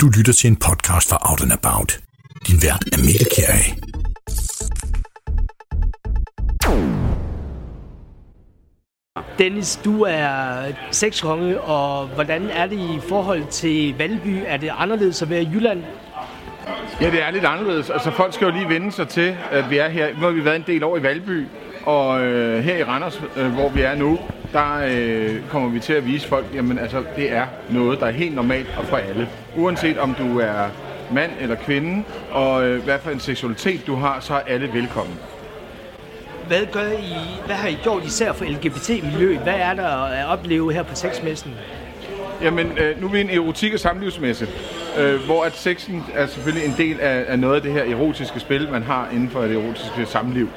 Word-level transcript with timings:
Du 0.00 0.08
lytter 0.16 0.32
til 0.32 0.50
en 0.50 0.56
podcast 0.56 1.10
fra 1.10 1.18
Out 1.30 1.42
and 1.42 1.52
About. 1.52 2.00
Din 2.46 2.62
vært 2.62 2.84
er 2.92 2.98
Mikkel 3.06 3.26
Kjær. 3.34 3.62
Dennis, 9.38 9.80
du 9.84 10.02
er 10.02 10.72
sexkonge, 10.90 11.60
og 11.60 12.06
hvordan 12.06 12.42
er 12.42 12.66
det 12.66 12.78
i 12.78 13.00
forhold 13.08 13.42
til 13.50 13.94
Valby? 13.98 14.42
Er 14.46 14.56
det 14.56 14.70
anderledes 14.78 15.22
at 15.22 15.30
være 15.30 15.42
i 15.42 15.48
Jylland? 15.54 15.82
Ja, 17.00 17.10
det 17.10 17.22
er 17.22 17.30
lidt 17.30 17.44
anderledes. 17.44 17.90
Altså, 17.90 18.10
folk 18.10 18.34
skal 18.34 18.44
jo 18.44 18.50
lige 18.50 18.68
vende 18.68 18.92
sig 18.92 19.08
til, 19.08 19.36
at 19.50 19.70
vi 19.70 19.78
er 19.78 19.88
her. 19.88 20.14
Nu 20.14 20.20
har 20.20 20.30
vi 20.30 20.44
været 20.44 20.56
en 20.56 20.64
del 20.66 20.84
år 20.84 20.96
i 20.96 21.02
Valby, 21.02 21.46
og 21.86 22.20
øh, 22.20 22.64
her 22.64 22.76
i 22.76 22.84
Randers, 22.84 23.22
øh, 23.36 23.52
hvor 23.52 23.68
vi 23.68 23.80
er 23.80 23.94
nu, 23.94 24.18
der 24.52 24.86
øh, 24.88 25.48
kommer 25.48 25.68
vi 25.68 25.80
til 25.80 25.92
at 25.92 26.06
vise 26.06 26.28
folk, 26.28 26.46
jamen 26.54 26.78
altså, 26.78 27.04
det 27.16 27.32
er 27.32 27.46
noget, 27.70 28.00
der 28.00 28.06
er 28.06 28.10
helt 28.10 28.34
normalt 28.34 28.68
og 28.78 28.84
for 28.84 28.96
alle. 28.96 29.28
Uanset 29.56 29.98
om 29.98 30.14
du 30.14 30.38
er 30.38 30.68
mand 31.12 31.30
eller 31.40 31.56
kvinde, 31.56 32.04
og 32.30 32.64
øh, 32.64 32.84
hvad 32.84 32.98
for 32.98 33.10
en 33.10 33.20
seksualitet 33.20 33.86
du 33.86 33.94
har, 33.94 34.20
så 34.20 34.34
er 34.34 34.40
alle 34.40 34.72
velkommen. 34.72 35.18
Hvad, 36.46 36.66
gør 36.72 36.90
I, 36.92 37.14
hvad 37.46 37.56
har 37.56 37.68
I 37.68 37.78
gjort 37.82 38.04
især 38.04 38.32
for 38.32 38.44
LGBT-miljøet? 38.44 39.38
Hvad 39.38 39.54
er 39.54 39.74
der 39.74 39.88
at 40.04 40.26
opleve 40.26 40.72
her 40.72 40.82
på 40.82 40.94
sexmessen? 40.94 41.54
Jamen, 42.42 42.78
øh, 42.78 43.00
nu 43.00 43.06
er 43.06 43.10
vi 43.10 43.20
en 43.20 43.30
erotik- 43.30 43.74
og 43.74 43.80
samlivsmesse, 43.80 44.48
øh, 44.98 45.24
hvor 45.24 45.44
at 45.44 45.56
sexen 45.56 46.04
er 46.14 46.26
selvfølgelig 46.26 46.68
en 46.68 46.74
del 46.78 47.00
af, 47.00 47.24
af 47.28 47.38
noget 47.38 47.56
af 47.56 47.62
det 47.62 47.72
her 47.72 47.82
erotiske 47.82 48.40
spil, 48.40 48.68
man 48.72 48.82
har 48.82 49.08
inden 49.12 49.30
for 49.30 49.40
det 49.40 49.56
erotiske 49.56 50.06
samliv. 50.06 50.48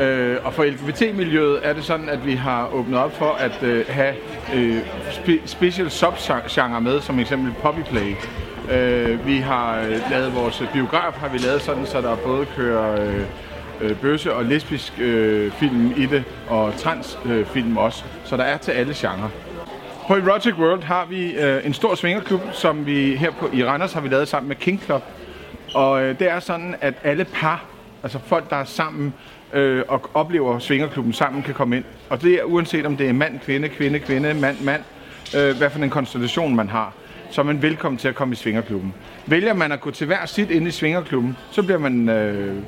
Øh, 0.00 0.36
og 0.44 0.54
for 0.54 0.64
LGBT-miljøet 0.64 1.60
er 1.62 1.72
det 1.72 1.84
sådan, 1.84 2.08
at 2.08 2.26
vi 2.26 2.34
har 2.34 2.68
åbnet 2.72 2.98
op 2.98 3.16
for 3.18 3.32
at 3.32 3.62
øh, 3.62 3.84
have 3.88 4.14
øh, 4.54 4.78
spe- 5.10 5.46
special 5.46 5.90
subgenre 5.90 6.80
med, 6.80 7.00
som 7.00 7.18
eksempel 7.18 7.52
poppyplay. 7.62 8.14
Øh, 8.72 9.26
vi 9.26 9.36
har 9.36 9.80
øh, 9.80 10.10
lavet 10.10 10.34
vores 10.34 10.62
biograf, 10.72 11.12
har 11.12 11.28
vi 11.28 11.38
lavet 11.38 11.62
sådan, 11.62 11.86
så 11.86 12.00
der 12.00 12.16
både 12.16 12.46
kører 12.56 13.02
øh, 13.02 13.22
øh, 13.80 13.96
bøsse 13.96 14.34
og 14.34 14.44
lesbisk 14.44 14.92
øh, 15.00 15.52
film 15.52 15.92
i 15.96 16.06
det, 16.06 16.24
og 16.48 16.76
transfilm 16.76 17.32
øh, 17.32 17.46
film 17.46 17.76
også. 17.76 18.04
Så 18.24 18.36
der 18.36 18.44
er 18.44 18.56
til 18.56 18.72
alle 18.72 18.94
genrer. 18.96 19.28
På 20.08 20.14
Erotic 20.14 20.54
World 20.54 20.82
har 20.82 21.06
vi 21.06 21.32
øh, 21.32 21.66
en 21.66 21.74
stor 21.74 21.94
svingerklub, 21.94 22.40
som 22.52 22.86
vi 22.86 23.16
her 23.16 23.30
på, 23.30 23.50
i 23.52 23.64
Randers 23.64 23.92
har 23.92 24.00
vi 24.00 24.08
lavet 24.08 24.28
sammen 24.28 24.48
med 24.48 24.56
King 24.56 24.82
Club. 24.84 25.02
Og 25.74 26.02
øh, 26.02 26.18
det 26.18 26.30
er 26.30 26.40
sådan, 26.40 26.74
at 26.80 26.94
alle 27.04 27.24
par, 27.24 27.64
altså 28.02 28.18
folk, 28.18 28.50
der 28.50 28.56
er 28.56 28.64
sammen 28.64 29.14
øh, 29.52 29.82
og 29.88 30.10
oplever 30.14 30.58
svingerklubben 30.58 31.12
sammen, 31.12 31.42
kan 31.42 31.54
komme 31.54 31.76
ind. 31.76 31.84
Og 32.10 32.22
det 32.22 32.34
er 32.34 32.42
uanset 32.42 32.86
om 32.86 32.96
det 32.96 33.08
er 33.08 33.12
mand, 33.12 33.38
kvinde, 33.38 33.68
kvinde, 33.68 33.98
kvinde, 33.98 34.34
mand, 34.34 34.60
mand, 34.60 34.82
øh, 35.36 35.56
hvad 35.56 35.70
for 35.70 35.78
en 35.78 35.90
konstellation 35.90 36.56
man 36.56 36.68
har, 36.68 36.92
så 37.30 37.40
er 37.40 37.44
man 37.44 37.62
velkommen 37.62 37.98
til 37.98 38.08
at 38.08 38.14
komme 38.14 38.32
i 38.32 38.36
svingerklubben. 38.36 38.94
Vælger 39.26 39.54
man 39.54 39.72
at 39.72 39.80
gå 39.80 39.90
til 39.90 40.06
hver 40.06 40.26
sit 40.26 40.50
inde 40.50 40.68
i 40.68 40.70
svingerklubben, 40.70 41.36
så 41.50 41.62
bliver 41.62 41.78
man 41.78 42.08
øh, 42.08 42.62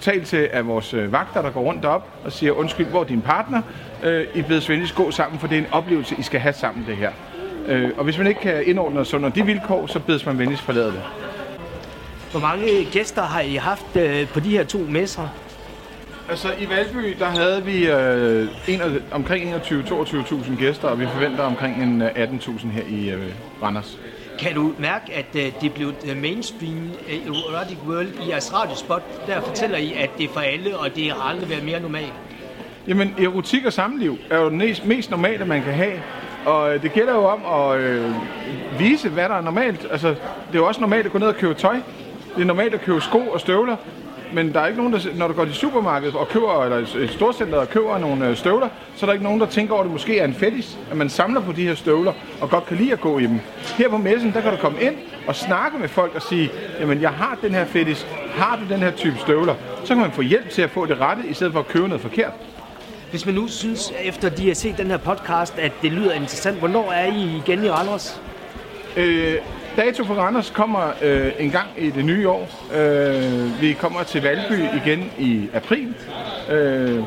talt 0.00 0.26
til 0.26 0.48
af 0.52 0.66
vores 0.66 0.94
øh, 0.94 1.12
vagter, 1.12 1.42
der 1.42 1.50
går 1.50 1.60
rundt 1.60 1.84
op 1.84 2.08
og 2.24 2.32
siger, 2.32 2.52
undskyld, 2.52 2.86
hvor 2.86 3.00
er 3.00 3.04
din 3.04 3.20
partner? 3.20 3.62
Øh, 4.02 4.26
I 4.34 4.42
bedes 4.42 4.68
venligst 4.68 4.94
gå 4.94 5.10
sammen, 5.10 5.40
for 5.40 5.46
det 5.46 5.58
er 5.58 5.62
en 5.62 5.72
oplevelse, 5.72 6.14
I 6.18 6.22
skal 6.22 6.40
have 6.40 6.52
sammen 6.52 6.84
det 6.86 6.96
her. 6.96 7.10
Øh, 7.66 7.90
og 7.96 8.04
hvis 8.04 8.18
man 8.18 8.26
ikke 8.26 8.40
kan 8.40 8.66
indordne 8.66 9.04
sig 9.04 9.16
under 9.18 9.30
de 9.30 9.46
vilkår, 9.46 9.86
så 9.86 9.98
bedes 9.98 10.26
man 10.26 10.38
venligst 10.38 10.62
forlade 10.62 10.86
det. 10.86 11.02
Hvor 12.32 12.40
mange 12.40 12.84
gæster 12.92 13.22
har 13.22 13.40
I 13.40 13.54
haft 13.54 13.96
øh, 13.96 14.28
på 14.28 14.40
de 14.40 14.50
her 14.50 14.64
to 14.64 14.78
messer? 14.78 15.28
Altså 16.30 16.48
i 16.60 16.68
Valby, 16.68 17.16
der 17.18 17.26
havde 17.26 17.64
vi 17.64 17.86
øh, 17.86 18.48
en, 18.68 18.80
omkring 19.10 19.54
21-22.000 19.54 20.58
gæster, 20.58 20.88
og 20.88 21.00
vi 21.00 21.06
forventer 21.06 21.42
omkring 21.42 21.82
en 21.82 22.02
18.000 22.02 22.66
her 22.68 22.82
i 22.88 23.10
øh, 23.10 23.34
Randers. 23.62 23.98
Kan 24.38 24.54
du 24.54 24.72
mærke, 24.78 25.14
at 25.14 25.26
øh, 25.34 25.52
det 25.60 25.72
blev 25.72 25.92
øh, 26.08 26.16
mainstream 26.16 26.90
øh, 27.08 27.26
Erotic 27.26 27.78
World 27.86 28.08
i 28.26 28.30
jeres 28.30 28.54
radiospot? 28.54 29.02
Der 29.26 29.40
fortæller 29.40 29.78
I, 29.78 29.92
at 29.92 30.10
det 30.18 30.24
er 30.24 30.32
for 30.32 30.40
alle, 30.40 30.78
og 30.78 30.96
det 30.96 31.10
har 31.10 31.30
aldrig 31.30 31.50
været 31.50 31.64
mere 31.64 31.80
normalt. 31.80 32.12
Jamen, 32.88 33.14
erotik 33.18 33.64
og 33.64 33.72
samliv 33.72 34.18
er 34.30 34.38
jo 34.38 34.50
det 34.50 34.82
mest 34.84 35.10
normale, 35.10 35.44
man 35.44 35.62
kan 35.62 35.72
have. 35.72 36.02
Og 36.46 36.74
øh, 36.74 36.82
det 36.82 36.92
gælder 36.92 37.14
jo 37.14 37.24
om 37.24 37.70
at 37.70 37.80
øh, 37.80 38.12
vise, 38.78 39.08
hvad 39.08 39.28
der 39.28 39.34
er 39.34 39.40
normalt. 39.40 39.86
Altså, 39.90 40.08
det 40.08 40.18
er 40.52 40.58
jo 40.58 40.66
også 40.66 40.80
normalt 40.80 41.06
at 41.06 41.12
gå 41.12 41.18
ned 41.18 41.26
og 41.26 41.34
købe 41.34 41.54
tøj. 41.54 41.76
Det 42.36 42.42
er 42.42 42.46
normalt 42.46 42.74
at 42.74 42.80
købe 42.80 43.00
sko 43.00 43.18
og 43.18 43.40
støvler. 43.40 43.76
Men 44.34 44.52
der 44.52 44.60
er 44.60 44.66
ikke 44.66 44.78
nogen, 44.78 44.92
der, 44.92 44.98
når 45.14 45.28
du 45.28 45.34
går 45.34 45.44
til 45.44 45.54
supermarkedet 45.54 46.14
og 46.14 46.28
køber, 46.28 46.64
eller 46.64 46.76
et 46.76 47.10
storcenter 47.10 47.58
og 47.58 47.68
køber 47.68 47.98
nogle 47.98 48.28
øh, 48.28 48.36
støvler, 48.36 48.68
så 48.96 49.06
er 49.06 49.08
der 49.08 49.12
ikke 49.12 49.24
nogen, 49.24 49.40
der 49.40 49.46
tænker 49.46 49.74
over, 49.74 49.82
at 49.82 49.84
det 49.84 49.92
måske 49.92 50.18
er 50.18 50.24
en 50.24 50.34
fetis, 50.34 50.78
at 50.90 50.96
man 50.96 51.08
samler 51.08 51.40
på 51.40 51.52
de 51.52 51.66
her 51.66 51.74
støvler 51.74 52.12
og 52.40 52.50
godt 52.50 52.66
kan 52.66 52.76
lide 52.76 52.92
at 52.92 53.00
gå 53.00 53.18
i 53.18 53.22
dem. 53.22 53.40
Her 53.78 53.88
på 53.88 53.96
messen, 53.96 54.32
der 54.32 54.40
kan 54.40 54.50
du 54.50 54.56
komme 54.56 54.80
ind 54.80 54.94
og 55.26 55.36
snakke 55.36 55.78
med 55.78 55.88
folk 55.88 56.14
og 56.14 56.22
sige, 56.22 56.50
jamen 56.80 57.00
jeg 57.00 57.10
har 57.10 57.38
den 57.42 57.54
her 57.54 57.64
fetis, 57.64 58.06
har 58.34 58.56
du 58.56 58.74
den 58.74 58.80
her 58.80 58.90
type 58.90 59.18
støvler? 59.18 59.54
Så 59.84 59.94
kan 59.94 60.02
man 60.02 60.12
få 60.12 60.22
hjælp 60.22 60.50
til 60.50 60.62
at 60.62 60.70
få 60.70 60.86
det 60.86 61.00
rette, 61.00 61.22
i 61.28 61.34
stedet 61.34 61.52
for 61.52 61.60
at 61.60 61.68
købe 61.68 61.88
noget 61.88 62.02
forkert. 62.02 62.32
Hvis 63.10 63.26
man 63.26 63.34
nu 63.34 63.48
synes, 63.48 63.92
efter 64.04 64.28
de 64.28 64.46
har 64.46 64.54
set 64.54 64.78
den 64.78 64.86
her 64.86 64.96
podcast, 64.96 65.58
at 65.58 65.72
det 65.82 65.92
lyder 65.92 66.12
interessant, 66.12 66.58
hvornår 66.58 66.92
er 66.92 67.06
I 67.06 67.42
igen 67.44 67.64
i 67.64 67.70
Randers? 67.70 68.20
Øh, 68.96 69.36
dato 69.76 70.04
for 70.04 70.14
Randers 70.14 70.50
kommer 70.50 70.92
øh, 71.02 71.32
en 71.38 71.50
gang 71.50 71.68
i 71.78 71.90
det 71.90 72.04
nye 72.04 72.28
år. 72.28 72.72
Øh, 72.74 73.60
vi 73.60 73.72
kommer 73.72 74.02
til 74.02 74.22
Valby 74.22 74.58
igen 74.84 75.10
i 75.18 75.48
april. 75.54 75.94
Øh, 76.50 77.04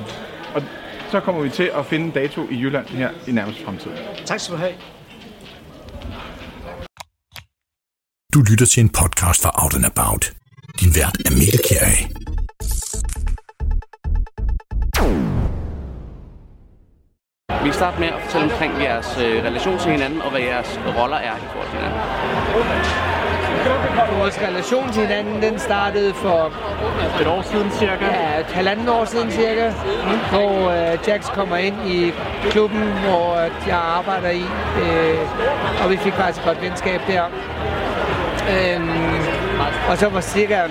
og 0.56 0.64
så 1.12 1.20
kommer 1.20 1.42
vi 1.42 1.50
til 1.50 1.72
at 1.78 1.86
finde 1.86 2.12
dato 2.20 2.48
i 2.52 2.62
Jylland 2.62 2.88
her 2.88 3.10
i 3.28 3.32
nærmeste 3.32 3.64
fremtid. 3.64 3.92
Tak 4.26 4.40
skal 4.40 4.56
du 4.56 4.60
have. 4.60 4.74
Du 8.34 8.42
lytter 8.50 8.66
til 8.66 8.82
en 8.82 8.90
podcast 8.90 9.42
fra 9.44 9.52
Out 9.64 9.76
and 9.76 9.86
About. 9.86 10.34
Din 10.80 10.96
vært 10.96 11.18
er 11.26 11.32
Mikkel 11.32 12.35
Vi 17.66 17.72
starter 17.72 18.00
med 18.00 18.08
at 18.08 18.14
fortælle 18.24 18.54
omkring 18.54 18.74
jeres 18.82 19.18
øh, 19.26 19.44
relation 19.44 19.78
til 19.80 19.92
hinanden, 19.92 20.22
og 20.22 20.32
hvad 20.32 20.42
jeres 20.42 20.80
roller 20.98 21.18
er 21.18 21.36
i 21.36 21.48
forhold 21.52 21.70
til 21.70 21.78
hinanden. 21.80 22.00
Vores 24.20 24.42
relation 24.42 24.92
til 24.92 25.02
hinanden, 25.02 25.42
den 25.42 25.60
startede 25.60 26.14
for 26.14 26.52
Et 27.22 27.28
år 27.28 27.42
siden 27.42 27.72
cirka. 27.72 28.06
ja, 28.06 28.40
et 28.40 28.46
halvanden 28.46 28.90
år 28.90 29.06
siden 29.06 29.32
cirka, 29.32 29.72
hvor 30.32 30.70
øh, 30.70 30.98
Jax 31.08 31.32
kommer 31.32 31.58
ind 31.58 31.76
i 31.88 32.14
klubben, 32.50 32.84
hvor 32.84 33.36
øh, 33.36 33.52
jeg 33.68 33.78
arbejder 33.78 34.30
i, 34.30 34.46
øh, 34.82 35.84
og 35.84 35.92
vi 35.92 35.98
fik 35.98 36.14
faktisk 36.14 36.40
et 36.40 36.46
godt 36.46 36.62
venskab 36.62 37.02
der. 37.08 37.24
Øhm, 38.56 38.90
og 39.90 39.98
så 39.98 40.10
var 40.10 40.22
cirka 40.22 40.62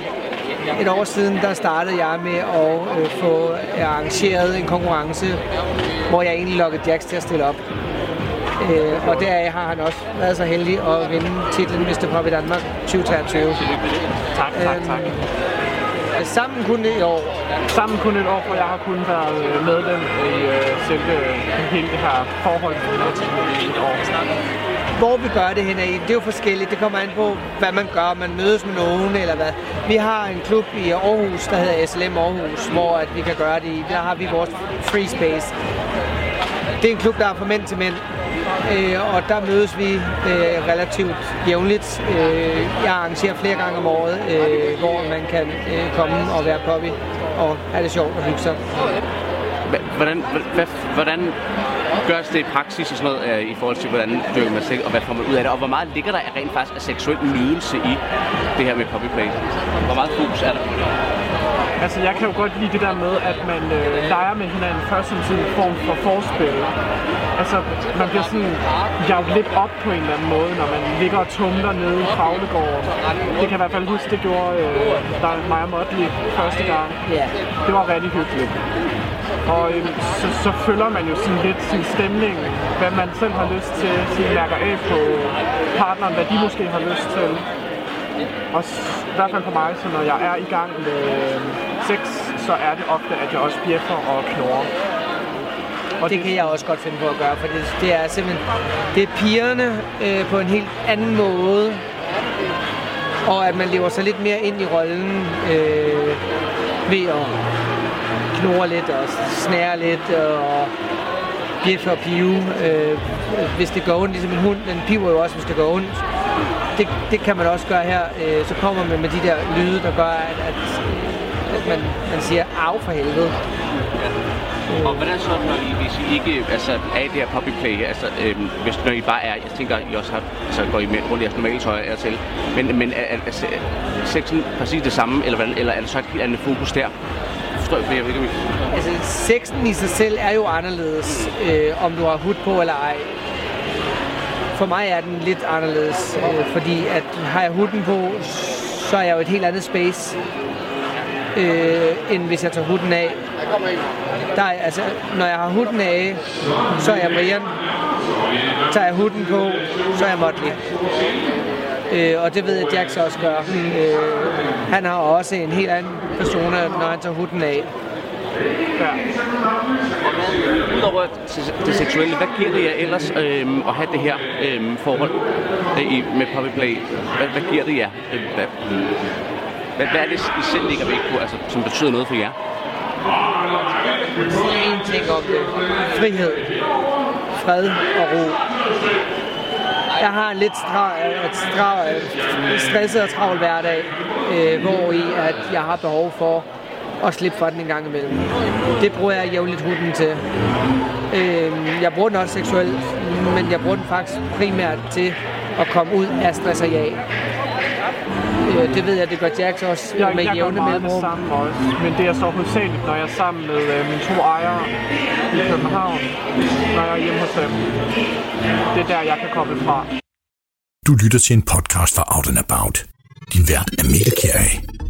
et 0.81 0.89
år 0.89 1.05
siden, 1.05 1.37
der 1.37 1.55
startede 1.55 2.07
jeg 2.07 2.21
med 2.25 2.39
at 2.39 3.01
øh, 3.01 3.11
få 3.11 3.55
arrangeret 3.83 4.59
en 4.59 4.67
konkurrence, 4.67 5.27
hvor 6.11 6.23
jeg 6.23 6.33
egentlig 6.33 6.57
lokkede 6.57 6.83
Jax 6.87 7.05
til 7.05 7.17
at 7.17 7.23
stille 7.23 7.45
op. 7.45 7.57
Øh, 8.71 9.09
og 9.09 9.21
deraf 9.21 9.53
har 9.53 9.69
han 9.69 9.81
også 9.81 9.99
været 10.19 10.37
så 10.37 10.45
heldig 10.45 10.79
at 10.79 11.11
vinde 11.11 11.31
titlen 11.53 11.81
Mr. 11.83 12.07
Pop 12.13 12.27
i 12.27 12.31
Danmark 12.31 12.63
2023. 12.87 13.55
Tak, 14.37 14.53
tak, 14.63 14.83
tak. 14.87 15.01
Øh, 16.19 16.27
sammen 16.27 16.65
kun 16.65 16.85
i 16.85 17.03
år. 17.03 17.21
Sammen 17.69 17.99
kun 17.99 18.17
et 18.17 18.27
år, 18.27 18.43
for 18.47 18.55
jeg 18.55 18.65
har 18.65 18.81
kun 18.85 18.99
været 19.09 19.45
øh, 19.45 19.67
medlem 19.67 20.01
i 20.29 20.33
øh, 20.55 20.87
selve 20.89 21.17
hele 21.71 21.89
det 21.89 21.99
her 21.99 22.25
forhold 22.43 22.75
i 22.75 23.65
et 23.65 23.79
år. 23.79 24.74
Hvor 25.05 25.17
vi 25.17 25.29
gør 25.29 25.49
det 25.57 25.65
henad, 25.65 25.85
i, 25.85 25.93
det 25.93 26.11
er 26.11 26.15
jo 26.15 26.21
forskelligt. 26.21 26.71
Det 26.71 26.79
kommer 26.79 26.99
an 26.99 27.11
på, 27.17 27.37
hvad 27.59 27.73
man 27.73 27.87
gør. 27.93 28.01
Om 28.01 28.17
man 28.17 28.37
mødes 28.37 28.67
med 28.67 28.75
nogen 28.75 29.17
eller 29.17 29.37
hvad. 29.37 29.53
Vi 29.89 29.97
har 29.97 30.27
en 30.27 30.41
klub 30.45 30.65
i 30.85 30.91
Aarhus, 30.91 31.47
der 31.47 31.57
hedder 31.57 31.87
SLM 31.87 32.19
Aarhus, 32.19 32.67
hvor 32.67 32.97
at 32.97 33.09
vi 33.17 33.21
kan 33.21 33.37
gøre 33.37 33.61
det 33.61 33.69
i. 33.69 33.85
Der 33.89 33.97
har 33.97 34.15
vi 34.15 34.27
vores 34.27 34.51
free 34.83 35.09
space. 35.09 35.55
Det 36.83 36.91
er 36.91 36.95
en 36.95 37.01
klub, 37.01 37.19
der 37.19 37.27
er 37.27 37.35
for 37.35 37.45
mænd 37.45 37.65
til 37.67 37.79
mænd. 37.79 37.95
Øh, 38.73 39.15
og 39.15 39.23
der 39.29 39.47
mødes 39.47 39.79
vi 39.79 39.91
øh, 40.31 40.57
relativt 40.73 41.17
jævnligt. 41.49 42.03
Øh, 42.11 42.61
jeg 42.85 42.93
arrangerer 42.93 43.35
flere 43.35 43.57
gange 43.57 43.79
om 43.79 43.87
året, 43.87 44.19
øh, 44.31 44.79
hvor 44.79 45.09
man 45.09 45.23
kan 45.31 45.47
øh, 45.47 45.97
komme 45.97 46.17
og 46.39 46.45
være 46.45 46.59
poppy 46.67 46.91
og 47.39 47.57
have 47.73 47.85
det 47.85 47.91
sjovt 47.91 48.17
og 48.17 48.23
hygge 48.23 48.39
sig. 48.39 48.57
Hvordan, 49.97 50.25
hvordan 50.95 51.33
gøres 52.07 52.29
det 52.29 52.39
i 52.39 52.43
praksis 52.43 52.91
og 52.91 52.97
sådan 52.97 53.13
noget, 53.13 53.29
øh, 53.31 53.51
i 53.53 53.55
forhold 53.55 53.77
til, 53.77 53.91
hvordan 53.91 54.11
dyrker 54.37 54.51
man 54.51 54.63
sex, 54.63 54.79
og 54.85 54.91
hvad 54.91 55.01
får 55.01 55.15
man 55.15 55.27
ud 55.27 55.35
af 55.35 55.43
det? 55.45 55.53
Og 55.53 55.59
hvor 55.59 55.67
meget 55.67 55.89
ligger 55.95 56.13
der 56.13 56.21
rent 56.37 56.53
faktisk 56.53 56.75
af 56.75 56.83
seksuel 56.83 57.19
nydelse 57.35 57.77
i 57.77 57.95
det 58.57 58.65
her 58.67 58.75
med 58.75 58.87
puppy 58.87 59.09
play? 59.15 59.29
Hvor 59.89 59.95
meget 59.95 60.11
fokus 60.11 60.43
er 60.43 60.53
der? 60.53 61.44
Altså, 61.85 62.01
jeg 62.09 62.15
kan 62.19 62.25
jo 62.31 62.35
godt 62.43 62.53
lide 62.61 62.73
det 62.77 62.81
der 62.87 62.95
med, 63.05 63.15
at 63.31 63.39
man 63.53 63.63
øh, 63.79 63.95
leger 64.15 64.35
med 64.41 64.49
hinanden 64.55 64.83
først 64.93 65.09
som 65.09 65.19
sådan 65.29 65.43
en 65.45 65.53
form 65.59 65.75
for 65.87 65.97
forspil. 66.07 66.57
Altså, 67.41 67.57
man 68.01 68.07
bliver 68.11 68.27
sådan 68.31 68.53
jaget 69.09 69.31
lidt 69.37 69.51
op 69.63 69.73
på 69.85 69.89
en 69.91 70.01
eller 70.05 70.15
anden 70.17 70.31
måde, 70.37 70.51
når 70.61 70.69
man 70.75 70.83
ligger 71.03 71.19
og 71.25 71.29
tumler 71.37 71.73
nede 71.83 71.99
i 72.07 72.09
Faglegården. 72.19 72.85
Det 73.41 73.47
kan 73.49 73.55
jeg 73.55 73.61
i 73.61 73.63
hvert 73.65 73.75
fald 73.77 73.87
huske, 73.95 74.07
det 74.15 74.21
gjorde 74.27 74.53
øh, 74.65 74.97
der 75.23 75.33
mig 75.53 75.63
og 75.67 75.71
Motley 75.75 76.07
første 76.39 76.65
gang. 76.73 76.89
Ja. 77.19 77.27
Det 77.67 77.73
var 77.79 77.85
rigtig 77.95 78.11
hyggeligt. 78.19 78.53
Og 79.55 79.65
øhm, 79.75 79.95
så, 80.21 80.27
så 80.45 80.51
følger 80.67 80.89
man 80.97 81.05
jo 81.11 81.15
sådan 81.25 81.41
lidt 81.49 81.61
sin 81.71 81.85
stemning, 81.95 82.37
hvad 82.81 82.91
man 83.01 83.09
selv 83.21 83.35
har 83.41 83.49
lyst 83.55 83.73
til, 83.81 83.95
I 84.23 84.35
mærker 84.41 84.59
af 84.69 84.77
på 84.91 84.99
partneren, 85.83 86.15
hvad 86.15 86.27
de 86.31 86.37
måske 86.45 86.65
har 86.75 86.83
lyst 86.91 87.09
til. 87.17 87.31
også, 88.59 88.75
i 89.13 89.17
hvert 89.17 89.31
fald 89.31 89.45
for 89.49 89.57
mig, 89.61 89.71
så 89.83 89.87
når 89.97 90.03
jeg 90.13 90.19
er 90.31 90.37
i 90.47 90.49
gang 90.57 90.71
med 90.87 91.01
øh, 91.19 91.64
sex, 91.89 92.01
så 92.47 92.53
er 92.53 92.75
det 92.79 92.85
ofte, 92.89 93.15
at 93.23 93.33
jeg 93.33 93.41
også 93.41 93.59
bjeffer 93.67 93.95
og 93.95 94.25
knurrer. 94.25 94.65
Og 96.03 96.11
det 96.11 96.23
kan 96.23 96.35
jeg 96.35 96.45
også 96.45 96.67
godt 96.67 96.81
finde 96.81 96.97
på 96.97 97.09
at 97.09 97.19
gøre, 97.19 97.37
for 97.37 97.47
det, 97.47 97.75
det 97.81 97.95
er 97.95 98.09
simpelthen 98.09 98.45
det 98.95 99.03
er 99.03 99.07
pigerne 99.17 99.83
øh, 100.05 100.27
på 100.27 100.39
en 100.39 100.47
helt 100.47 100.69
anden 100.89 101.17
måde, 101.17 101.75
og 103.27 103.49
at 103.49 103.57
man 103.57 103.69
lever 103.69 103.89
sig 103.89 104.05
lidt 104.05 104.23
mere 104.23 104.41
ind 104.41 104.61
i 104.61 104.67
rollen 104.67 105.27
øh, 105.53 106.17
ved 106.91 107.09
at 107.09 107.27
knurre 108.35 108.69
lidt 108.69 108.89
og 108.89 109.05
snære 109.31 109.79
lidt 109.79 110.11
og 110.11 110.69
bjeffe 111.65 111.93
og 111.93 111.99
pive, 111.99 112.37
øh, 112.65 112.99
hvis 113.57 113.71
det 113.71 113.85
går 113.85 114.03
ondt, 114.03 114.13
ligesom 114.13 114.33
en 114.33 114.39
hund, 114.39 114.59
den 114.69 114.83
piver 114.87 115.11
jo 115.11 115.23
også, 115.23 115.35
hvis 115.35 115.45
det 115.45 115.57
går 115.57 115.75
ondt. 115.75 116.05
Det, 116.79 116.89
det 117.11 117.21
kan 117.21 117.37
man 117.37 117.47
også 117.47 117.67
gøre 117.67 117.83
her. 117.83 118.01
Øh, 118.25 118.47
så 118.47 118.55
kommer 118.55 118.85
man 118.85 119.01
med 119.01 119.09
de 119.09 119.21
der 119.29 119.37
lyde, 119.57 119.83
der 119.83 119.97
gør, 119.97 120.15
at, 120.31 120.39
at 120.49 120.83
man, 121.69 121.79
man 122.13 122.21
siger, 122.21 122.45
af 122.59 122.81
for 122.81 122.93
helvede. 122.93 123.31
Og 124.85 124.95
hvordan 124.95 125.19
så, 125.19 125.29
når 125.29 125.55
I, 125.55 125.83
hvis 125.83 126.01
I 126.03 126.15
ikke 126.15 126.45
altså, 126.53 126.73
er 126.73 127.01
i 127.01 127.03
det 127.03 127.13
her 127.13 127.27
public 127.27 127.55
play, 127.61 127.85
altså, 127.85 128.07
øhm, 128.25 128.49
hvis, 128.63 128.81
når 128.85 128.93
I 128.93 129.01
bare 129.01 129.23
er, 129.25 129.35
jeg 129.35 129.53
tænker, 129.57 129.79
I 129.93 129.95
også 129.95 130.13
har, 130.13 130.23
altså, 130.47 130.63
går 130.73 130.79
I 130.79 130.87
med 130.87 130.99
rundt 131.11 131.23
i 131.23 131.25
jeres 131.25 131.37
normale 131.37 131.61
tøj 131.61 131.81
af 131.81 131.93
og 131.93 131.99
til, 131.99 132.19
men, 132.57 132.79
men 132.79 132.93
er, 132.93 132.97
er, 132.97 133.17
er, 133.17 133.47
er 134.03 134.07
sexen 134.07 134.45
præcis 134.59 134.83
det 134.83 134.93
samme, 134.93 135.27
eller, 135.27 135.39
eller 135.57 135.73
er 135.73 135.81
det 135.81 135.91
så 135.91 135.99
et 135.99 136.05
helt 136.05 136.23
andet 136.23 136.39
fokus 136.39 136.73
der? 136.73 136.87
Forstår 137.59 137.77
jeg, 137.77 137.87
jeg 137.91 138.07
ikke, 138.07 138.19
om 138.19 138.25
I... 138.25 138.29
Altså, 138.75 138.91
sexen 139.03 139.67
i 139.67 139.73
sig 139.73 139.89
selv 139.89 140.17
er 140.21 140.33
jo 140.33 140.47
anderledes, 140.47 141.31
øh, 141.51 141.85
om 141.85 141.93
du 141.93 142.05
har 142.05 142.17
hud 142.17 142.35
på 142.35 142.61
eller 142.61 142.75
ej. 142.75 142.97
For 144.55 144.67
mig 144.67 144.87
er 144.89 145.01
den 145.01 145.19
lidt 145.25 145.45
anderledes, 145.45 146.19
øh, 146.23 146.47
fordi 146.47 146.87
at 146.87 147.03
har 147.25 147.43
jeg 147.43 147.51
huden 147.51 147.83
på, 147.87 148.11
så 148.91 148.97
er 148.97 149.03
jeg 149.03 149.15
jo 149.15 149.21
et 149.21 149.29
helt 149.29 149.45
andet 149.45 149.63
space, 149.63 150.19
øh, 151.37 152.15
end 152.15 152.23
hvis 152.23 152.45
jeg 152.45 152.53
tager 152.53 152.67
huden 152.67 152.93
af. 152.93 153.11
Der 154.37 154.43
er, 154.43 154.53
altså, 154.65 154.81
når 155.19 155.27
jeg 155.27 155.37
har 155.37 155.49
huden 155.49 155.81
af, 155.81 156.17
så 156.79 156.93
er 156.93 156.97
jeg 156.97 157.11
Brian. 157.15 157.43
Tager 158.73 158.87
jeg 158.87 158.95
huden 158.95 159.27
på, 159.31 159.51
så 159.99 160.05
er 160.05 160.09
jeg 160.09 160.19
Motley. 160.19 160.53
Øh, 161.93 162.23
og 162.23 162.35
det 162.35 162.47
ved 162.47 162.55
jeg, 162.57 162.67
at 162.67 162.75
Jax 162.75 162.97
også 162.97 163.19
gør. 163.19 163.37
Øh, 163.39 164.73
han 164.73 164.85
har 164.85 164.95
også 164.95 165.35
en 165.35 165.53
helt 165.53 165.71
anden 165.71 165.93
persona, 166.19 166.69
når 166.69 166.87
han 166.87 167.01
tager 167.01 167.15
huden 167.15 167.43
af. 167.43 167.63
Udover 170.79 171.03
det 171.67 171.75
seksuelle, 171.75 172.17
hvad 172.17 172.27
giver 172.39 172.53
det 172.53 172.65
jer 172.65 172.73
ellers 172.77 173.13
øhm, 173.17 173.63
at 173.69 173.75
have 173.75 173.89
det 173.93 174.01
her 174.01 174.15
øhm, 174.43 174.77
forhold 174.77 175.11
øh, 175.79 175.93
i, 175.93 176.05
med 176.17 176.27
public 176.35 176.55
play? 176.55 176.77
Hvad, 177.17 177.27
hvad 177.29 177.43
giver 177.51 177.65
det 177.65 177.77
jer? 177.77 177.91
Øh, 178.13 178.21
Hvad, 178.35 178.45
hvad, 179.77 179.87
hvad 179.87 180.01
er 180.01 180.07
det, 180.07 180.19
I 180.41 180.43
selv 180.43 180.69
ligger 180.69 180.87
væk 180.87 180.99
på, 181.13 181.19
altså, 181.19 181.37
som 181.49 181.63
betyder 181.63 181.91
noget 181.91 182.07
for 182.07 182.15
jer? 182.15 182.31
En 184.73 184.81
ting 184.93 185.11
om 185.11 185.23
det. 185.23 185.41
Frihed. 185.99 186.33
Fred 187.45 187.69
og 188.01 188.07
ro. 188.13 188.31
Jeg 190.01 190.09
har 190.13 190.31
en 190.31 190.37
lidt 190.37 190.53
stra- 190.53 191.29
stra- 191.33 192.59
stresset 192.59 193.03
og 193.03 193.09
travl 193.09 193.39
hverdag, 193.39 193.85
øh, 194.33 194.63
hvor 194.63 194.93
i 194.93 195.03
at 195.29 195.35
jeg 195.53 195.61
har 195.61 195.77
behov 195.77 196.15
for 196.19 196.45
at 197.05 197.15
slippe 197.15 197.39
for 197.39 197.47
den 197.51 197.61
en 197.61 197.67
gang 197.67 197.87
imellem. 197.87 198.19
Det 198.81 198.93
bruger 198.93 199.13
jeg 199.13 199.27
jævnligt 199.33 199.61
hunden 199.61 199.93
til. 199.93 200.17
Øh, 201.15 201.83
jeg 201.83 201.93
bruger 201.93 202.09
den 202.09 202.19
også 202.19 202.35
seksuelt, 202.35 202.79
men 203.35 203.51
jeg 203.51 203.61
bruger 203.61 203.77
den 203.77 203.85
faktisk 203.89 204.19
primært 204.37 204.79
til 204.91 205.15
at 205.59 205.67
komme 205.69 205.95
ud 205.95 206.07
af 206.23 206.35
stress 206.35 206.63
og 206.63 206.69
jag. 206.73 206.93
Øh, 208.61 208.75
det 208.75 208.83
ved 208.87 208.95
jeg, 209.01 209.11
det 209.11 209.19
gør 209.19 209.31
Jax 209.39 209.63
også 209.63 209.87
Jeg, 209.99 210.13
med 210.17 210.25
jeg 210.25 210.33
gør 210.33 210.41
jævne 210.41 210.61
mellemrum. 210.71 211.01
samme 211.01 211.33
også, 211.35 211.61
men 211.83 211.93
det 211.99 212.05
er 212.11 212.13
så 212.23 212.27
hovedsageligt, 212.31 212.83
når 212.87 212.95
jeg 212.95 213.05
er 213.11 213.15
sammen 213.23 213.47
med 213.47 213.61
øh, 213.75 213.81
mine 213.91 214.01
to 214.09 214.15
ejere 214.35 214.63
i 215.39 215.41
København, 215.51 215.99
når 216.77 216.83
jeg 216.89 216.95
er 216.99 217.03
hjemme 217.05 217.21
hos 217.21 217.31
dem. 217.41 217.51
Det 218.75 218.81
er 218.85 218.89
der, 218.93 219.01
jeg 219.11 219.17
kan 219.23 219.31
komme 219.39 219.55
fra. 219.65 219.87
Du 220.87 220.93
lytter 221.03 221.19
til 221.19 221.35
en 221.37 221.43
podcast 221.43 221.93
fra 221.97 222.05
Out 222.17 222.27
and 222.29 222.39
About. 222.39 222.77
Din 223.33 223.45
vært 223.49 223.69
er 223.81 223.85
Mikkel 223.93 224.15
Kjær. 224.21 224.84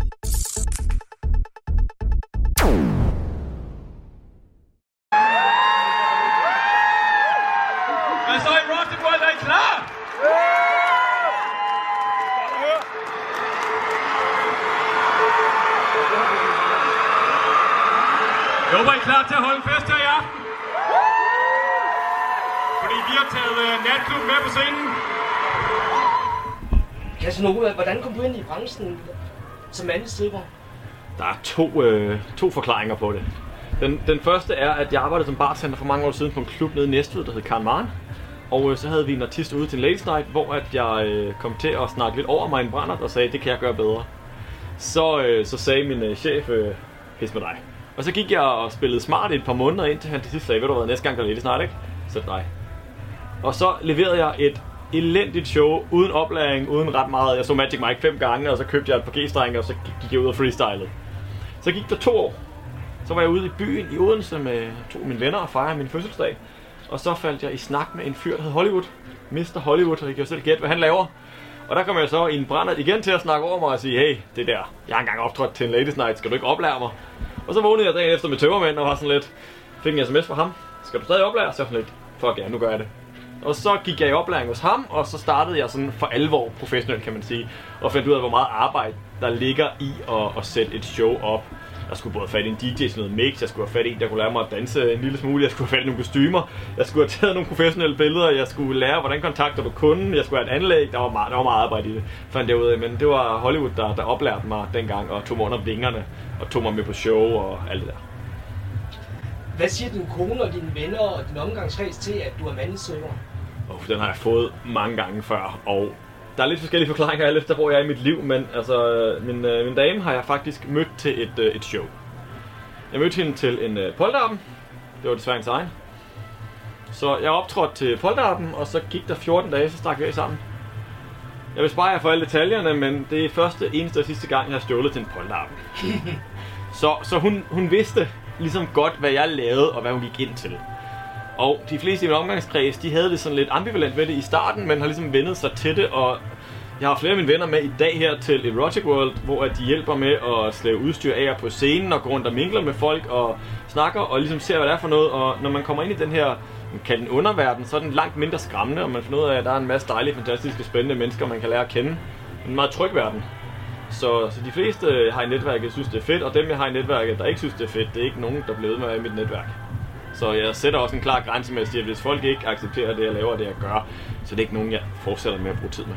Jeg 18.71 18.79
håber, 18.79 18.93
I 18.93 18.97
er 18.97 19.07
klar 19.11 19.23
til 19.29 19.37
at 19.41 19.45
holde 19.49 19.63
fest 19.69 19.87
her 19.93 20.01
i 20.07 20.09
aften. 20.17 20.41
Fordi 22.83 22.97
vi 23.09 23.13
har 23.19 23.27
taget 23.37 23.57
uh, 23.65 23.75
natklubben 23.87 24.27
med 24.31 24.39
på 24.45 24.51
scenen. 24.57 24.87
Casanova, 27.21 27.73
hvordan 27.73 28.03
kom 28.03 28.13
du 28.13 28.23
ind 28.23 28.37
i 28.37 28.43
branchen 28.43 29.01
som 29.71 29.87
mandstripper? 29.87 30.41
Der 31.19 31.25
er 31.25 31.37
to, 31.43 31.83
øh, 31.83 32.21
to 32.37 32.51
forklaringer 32.51 32.95
på 32.95 33.13
det. 33.13 33.23
Den, 33.81 34.03
den 34.07 34.21
første 34.21 34.55
er, 34.55 34.71
at 34.71 34.93
jeg 34.93 35.03
arbejdede 35.03 35.27
som 35.27 35.37
bartender 35.37 35.77
for 35.77 35.85
mange 35.85 36.07
år 36.07 36.11
siden 36.11 36.33
på 36.33 36.41
en 36.41 36.47
klub 36.47 36.75
nede 36.75 36.87
i 36.87 36.91
Næstved, 36.91 37.25
der 37.25 37.33
hed 37.33 37.43
Karl 37.43 37.63
Maren. 37.63 37.87
Og 38.51 38.71
øh, 38.71 38.77
så 38.77 38.89
havde 38.89 39.07
vi 39.07 39.13
en 39.13 39.23
artist 39.23 39.53
ude 39.53 39.67
til 39.67 39.77
en 39.77 39.83
ladies 39.83 40.07
night, 40.07 40.27
hvor 40.27 40.53
at 40.53 40.75
jeg 40.75 41.07
øh, 41.07 41.35
kom 41.41 41.55
til 41.59 41.69
at 41.69 41.91
snakke 41.91 42.17
lidt 42.17 42.27
over 42.27 42.49
mig 42.49 42.61
en 42.65 42.71
brænder, 42.71 42.97
og 42.97 43.11
sagde, 43.11 43.33
det 43.33 43.41
kan 43.41 43.51
jeg 43.53 43.59
gøre 43.59 43.75
bedre. 43.75 44.05
Så, 44.79 45.21
øh, 45.21 45.47
så 45.47 45.59
sagde 45.59 45.89
min 45.89 46.03
øh, 46.03 46.17
chef, 46.17 46.49
øh, 46.49 46.75
pis 47.21 47.35
med 47.35 47.43
dig. 47.43 47.57
Og 47.97 48.05
så 48.05 48.13
gik 48.13 48.31
jeg 48.31 48.41
og 48.41 48.73
spillede 48.73 49.01
smart 49.01 49.33
i 49.33 49.35
et 49.35 49.45
par 49.45 49.53
måneder, 49.53 49.85
indtil 49.85 50.11
han 50.11 50.21
til 50.21 50.31
sidst 50.31 50.47
sagde, 50.47 50.61
ved 50.61 50.69
du 50.69 50.75
hvad, 50.75 50.87
næste 50.87 51.05
gang 51.05 51.17
gør 51.17 51.25
det 51.25 51.41
snart, 51.41 51.63
ikke? 51.63 51.75
Så 52.09 52.23
nej. 52.27 52.43
Og 53.43 53.55
så 53.55 53.75
leverede 53.83 54.27
jeg 54.27 54.35
et 54.39 54.63
elendigt 54.93 55.49
show, 55.49 55.85
uden 55.91 56.13
oplæring, 56.13 56.69
uden 56.69 56.95
ret 56.95 57.11
meget. 57.11 57.37
Jeg 57.37 57.45
så 57.45 57.55
Magic 57.55 57.81
Mike 57.81 58.01
fem 58.01 58.19
gange, 58.19 58.51
og 58.51 58.57
så 58.59 58.65
købte 58.65 58.93
jeg 58.93 58.99
et 58.99 59.05
par 59.05 59.13
G-strenge, 59.13 59.59
og 59.59 59.65
så 59.65 59.75
gik 60.01 60.13
jeg 60.13 60.21
ud 60.21 60.27
og 60.27 60.35
freestylede. 60.35 60.91
Så 61.61 61.73
gik 61.73 61.91
der 61.91 61.97
to 61.97 62.17
år. 62.17 62.35
Så 63.07 63.15
var 63.15 63.21
jeg 63.21 63.31
ude 63.31 63.47
i 63.47 63.51
byen 63.59 63.87
i 63.93 63.99
Odense 63.99 64.39
med 64.39 64.67
to 64.91 64.99
af 64.99 65.07
mine 65.07 65.21
venner 65.21 65.39
og 65.39 65.49
fejrede 65.49 65.79
min 65.79 65.89
fødselsdag. 65.89 66.37
Og 66.89 67.01
så 67.01 67.15
faldt 67.15 67.43
jeg 67.43 67.55
i 67.55 67.57
snak 67.57 67.95
med 67.95 68.07
en 68.07 68.15
fyr, 68.15 68.37
der 68.37 68.43
hed 68.43 68.51
Hollywood. 68.51 68.83
Mr. 69.31 69.59
Hollywood, 69.59 70.03
og 70.03 70.07
jeg 70.07 70.15
kan 70.15 70.25
jo 70.25 70.29
selv 70.29 70.41
gætte, 70.41 70.61
hvad 70.61 70.69
han 70.69 70.81
laver. 70.81 71.07
Og 71.69 71.77
der 71.77 71.83
kom 71.83 71.99
jeg 71.99 72.09
så 72.09 72.27
i 72.27 72.37
en 72.37 72.45
brænder 72.45 72.75
igen 72.77 73.03
til 73.03 73.11
at 73.11 73.21
snakke 73.21 73.47
over 73.47 73.61
mig 73.61 73.69
og 73.69 73.79
sige, 73.79 73.99
hey, 73.99 74.17
det 74.37 74.47
der, 74.47 74.73
jeg 74.89 74.97
har 74.97 75.01
engang 75.01 75.21
optrådt 75.21 75.55
til 75.55 75.67
en 75.67 75.73
ladies 75.73 75.97
night, 75.97 76.19
skal 76.19 76.31
du 76.31 76.35
ikke 76.35 76.47
oplære 76.47 76.79
mig? 76.81 76.91
Og 77.49 77.55
så 77.55 77.61
vågnede 77.61 77.87
jeg 77.87 77.95
dagen 77.95 78.15
efter 78.15 78.29
med 78.29 78.37
tømmermænd 78.37 78.79
og 78.79 78.87
var 78.87 78.95
sådan 78.95 79.09
lidt, 79.09 79.33
fik 79.83 79.99
en 79.99 80.07
sms 80.07 80.27
fra 80.27 80.35
ham, 80.35 80.53
skal 80.85 81.01
du 81.01 81.05
stadig 81.05 81.25
oplære? 81.25 81.53
Så 81.53 81.63
jeg 81.63 81.67
sådan 81.67 81.79
lidt, 81.79 81.93
fuck 82.19 82.39
ja, 82.39 82.49
nu 82.49 82.59
gør 82.59 82.71
jeg 82.71 82.79
det. 82.79 82.89
Og 83.45 83.55
så 83.55 83.79
gik 83.85 84.01
jeg 84.01 84.09
i 84.09 84.13
oplæring 84.13 84.49
hos 84.49 84.61
ham, 84.61 84.87
og 84.91 85.07
så 85.07 85.19
startede 85.19 85.59
jeg 85.59 85.71
sådan 85.71 85.93
for 85.93 86.07
alvor 86.07 86.53
professionelt, 86.61 87.03
kan 87.03 87.13
man 87.13 87.23
sige. 87.23 87.49
Og 87.81 87.93
fandt 87.93 88.09
ud 88.09 88.13
af, 88.13 88.21
hvor 88.21 88.31
meget 88.31 88.47
arbejde 88.51 88.95
der 89.21 89.31
ligger 89.31 89.69
i 89.81 89.91
at, 90.09 90.39
at 90.39 90.47
sætte 90.47 90.75
et 90.75 90.85
show 90.85 91.21
op. 91.23 91.45
Jeg 91.89 91.97
skulle 91.97 92.13
både 92.13 92.27
have 92.27 92.39
fat 92.39 92.47
i 92.47 92.49
en 92.49 92.55
DJ 92.55 92.89
til 92.89 92.99
noget 92.99 93.13
mix, 93.13 93.41
jeg 93.41 93.49
skulle 93.49 93.69
have 93.69 93.73
fat 93.73 93.87
i 93.87 93.93
en, 93.93 94.01
der 94.01 94.09
kunne 94.09 94.19
lære 94.19 94.33
mig 94.33 94.43
at 94.43 94.51
danse 94.51 94.95
en 94.95 95.01
lille 95.01 95.19
smule, 95.19 95.43
jeg 95.43 95.51
skulle 95.51 95.69
have 95.71 95.77
fat 95.77 95.83
i 95.83 95.87
nogle 95.87 95.97
kostymer, 96.03 96.51
jeg 96.77 96.87
skulle 96.87 97.03
have 97.05 97.09
taget 97.09 97.35
nogle 97.35 97.49
professionelle 97.49 97.97
billeder, 97.97 98.31
jeg 98.31 98.47
skulle 98.47 98.81
lære, 98.81 99.01
hvordan 99.01 99.21
kontakter 99.21 99.63
du 99.63 99.71
kunden, 99.71 100.15
jeg 100.15 100.25
skulle 100.25 100.45
have 100.45 100.57
et 100.57 100.63
anlæg, 100.63 100.93
der 100.93 100.99
var 100.99 101.11
meget, 101.11 101.31
der 101.31 101.37
var 101.37 101.43
meget 101.43 101.63
arbejde 101.65 101.89
i 101.89 101.95
det, 101.95 102.05
fandt 102.31 102.51
jeg 102.51 102.57
ud 102.57 102.67
af. 102.67 102.79
Men 102.79 102.97
det 103.01 103.09
var 103.09 103.39
Hollywood, 103.39 103.71
der, 103.77 103.95
der 103.95 104.03
oplærte 104.03 104.47
mig 104.47 104.67
dengang, 104.75 105.11
og 105.11 105.25
tog 105.25 105.37
mig 105.37 105.47
under 105.47 105.59
vingerne, 105.59 106.05
og 106.41 106.51
tog 106.51 106.63
mig 106.63 106.75
med 106.75 106.85
på 106.85 106.93
show 106.93 107.23
og 107.23 107.59
alt 107.71 107.81
det 107.81 107.89
der. 107.89 108.01
Hvad 109.57 109.69
siger 109.69 109.91
din 109.91 110.07
kone 110.17 110.43
og 110.43 110.53
dine 110.53 110.73
venner 110.75 110.99
og 110.99 111.29
din 111.29 111.37
omgangskreds 111.37 111.97
til, 111.99 112.13
at 112.13 112.33
du 112.41 112.47
er 112.49 112.55
mandstripper? 112.55 113.09
Oh, 113.71 113.89
den 113.89 113.99
har 113.99 114.07
jeg 114.07 114.17
fået 114.17 114.53
mange 114.67 114.97
gange 114.97 115.23
før, 115.23 115.61
og 115.67 115.93
der 116.37 116.43
er 116.43 116.47
lidt 116.47 116.61
forskellige 116.61 116.89
forklaringer 116.89 117.27
alt 117.27 117.39
efter, 117.39 117.55
hvor 117.55 117.71
jeg 117.71 117.81
er 117.81 117.85
i 117.85 117.87
mit 117.87 118.03
liv, 118.03 118.23
men 118.23 118.49
altså, 118.55 119.19
min, 119.23 119.45
øh, 119.45 119.67
min 119.67 119.75
dame 119.75 120.03
har 120.03 120.13
jeg 120.13 120.25
faktisk 120.25 120.69
mødt 120.69 120.89
til 120.99 121.23
et, 121.23 121.39
øh, 121.39 121.55
et 121.55 121.65
show. 121.65 121.85
Jeg 122.93 123.01
mødte 123.01 123.17
hende 123.17 123.37
til 123.37 123.65
en 123.65 123.79
øh, 123.79 123.95
polterappen. 123.95 124.41
Det 125.03 125.11
var 125.11 125.17
desværre 125.17 125.37
hendes 125.37 125.49
egen. 125.49 125.69
Så 126.93 127.19
jeg 127.19 127.31
optrådte 127.31 127.75
til 127.75 127.97
polterappen, 127.97 128.55
og 128.55 128.67
så 128.67 128.81
gik 128.91 129.09
der 129.09 129.15
14 129.15 129.51
dage, 129.51 129.71
så 129.71 129.77
stak 129.77 129.99
vi 129.99 130.05
af 130.05 130.15
sammen. 130.15 130.39
Jeg 131.55 131.63
vil 131.63 131.71
spare 131.71 131.89
jer 131.89 131.99
for 131.99 132.11
alle 132.11 132.25
detaljerne, 132.25 132.75
men 132.75 133.07
det 133.11 133.25
er 133.25 133.29
første, 133.29 133.71
eneste 133.73 133.99
og 133.99 134.05
sidste 134.05 134.27
gang, 134.27 134.47
jeg 134.47 134.55
har 134.55 134.61
stjålet 134.61 134.93
til 134.93 135.01
en 135.01 135.09
polterappen. 135.17 135.57
så 136.81 136.97
så 137.03 137.19
hun, 137.19 137.45
hun 137.51 137.71
vidste 137.71 138.09
ligesom 138.39 138.69
godt, 138.75 138.93
hvad 138.99 139.11
jeg 139.11 139.29
lavede, 139.29 139.73
og 139.73 139.83
hvad 139.83 139.93
hun 139.93 140.01
gik 140.01 140.29
ind 140.29 140.37
til. 140.37 140.59
Og 141.39 141.61
de 141.71 141.79
fleste 141.79 142.07
i 142.07 142.09
min 142.09 142.17
omgangskreds, 142.17 142.79
de 142.79 142.93
havde 142.93 143.11
det 143.11 143.21
sådan 143.21 143.37
lidt 143.37 143.49
ambivalent 143.51 143.97
ved 143.97 144.07
det 144.07 144.13
i 144.13 144.21
starten, 144.21 144.69
men 144.69 144.79
har 144.79 144.87
ligesom 144.87 145.13
vendet 145.13 145.37
sig 145.37 145.53
til 145.53 145.77
det, 145.77 145.87
og 145.87 146.19
jeg 146.81 146.89
har 146.89 146.97
flere 146.97 147.11
af 147.11 147.17
mine 147.17 147.33
venner 147.33 147.47
med 147.47 147.63
i 147.63 147.71
dag 147.79 147.99
her 147.99 148.21
til 148.21 148.47
Erotic 148.47 148.85
World, 148.85 149.17
hvor 149.25 149.45
at 149.45 149.59
de 149.59 149.65
hjælper 149.65 149.95
med 149.95 150.13
at 150.13 150.55
slæve 150.55 150.79
udstyr 150.79 151.15
af 151.15 151.37
på 151.37 151.51
scenen 151.51 151.93
og 151.93 152.03
gå 152.03 152.11
rundt 152.11 152.27
og 152.27 152.35
mingler 152.35 152.61
med 152.61 152.75
folk 152.75 153.07
og 153.07 153.39
snakker 153.69 154.01
og 154.01 154.21
ligesom 154.21 154.41
ser, 154.41 154.57
hvad 154.57 154.67
det 154.67 154.75
er 154.75 154.79
for 154.79 154.89
noget. 154.89 155.11
Og 155.11 155.37
når 155.43 155.51
man 155.51 155.63
kommer 155.63 155.83
ind 155.83 155.93
i 155.93 155.97
den 155.97 156.11
her, 156.11 156.35
kan 156.85 156.99
den 156.99 157.09
underverden, 157.09 157.65
så 157.65 157.77
er 157.77 157.81
den 157.81 157.93
langt 157.93 158.17
mindre 158.17 158.39
skræmmende, 158.39 158.83
og 158.83 158.91
man 158.91 159.03
finder 159.03 159.19
ud 159.19 159.29
af, 159.29 159.39
at 159.39 159.45
der 159.45 159.51
er 159.53 159.57
en 159.57 159.67
masse 159.67 159.89
dejlige, 159.89 160.15
fantastiske, 160.15 160.65
spændende 160.65 160.95
mennesker, 160.95 161.27
man 161.27 161.41
kan 161.41 161.51
lære 161.51 161.61
at 161.61 161.69
kende. 161.69 161.97
en 162.49 162.55
meget 162.55 162.71
tryg 162.71 162.95
verden. 162.95 163.25
Så, 163.91 164.31
så 164.31 164.41
de 164.45 164.53
fleste, 164.53 164.87
jeg 165.05 165.15
har 165.15 165.23
i 165.23 165.29
netværket, 165.29 165.73
synes, 165.73 165.89
det 165.89 165.99
er 165.99 166.03
fedt, 166.03 166.23
og 166.23 166.35
dem, 166.35 166.49
jeg 166.49 166.57
har 166.57 166.67
i 166.67 166.73
netværket, 166.73 167.19
der 167.19 167.25
ikke 167.25 167.41
synes, 167.41 167.55
det 167.55 167.65
er 167.65 167.69
fedt, 167.69 167.89
det 167.95 168.01
er 168.01 168.05
ikke 168.05 168.21
nogen, 168.21 168.45
der 168.47 168.55
bliver 168.55 168.71
ved 168.71 168.79
med 168.79 168.87
at 168.87 168.91
være 168.91 168.99
i 168.99 169.03
mit 169.03 169.15
netværk. 169.15 169.64
Så 170.15 170.33
jeg 170.33 170.57
sætter 170.57 170.79
også 170.79 170.97
en 170.97 171.03
klar 171.03 171.21
grænse 171.21 171.53
med 171.53 171.63
at 171.63 171.69
sige, 171.69 171.81
at 171.81 171.87
hvis 171.87 172.01
folk 172.01 172.25
ikke 172.25 172.49
accepterer 172.49 172.97
det, 172.97 173.05
jeg 173.05 173.13
laver, 173.13 173.33
og 173.33 173.39
det, 173.39 173.45
jeg 173.45 173.55
gør, 173.61 173.87
så 174.25 174.35
det 174.35 174.41
er 174.41 174.45
ikke 174.45 174.55
nogen, 174.55 174.73
jeg 174.73 174.81
fortsætter 175.01 175.39
med 175.39 175.51
at 175.51 175.59
bruge 175.59 175.71
tid 175.71 175.85
med. 175.85 175.95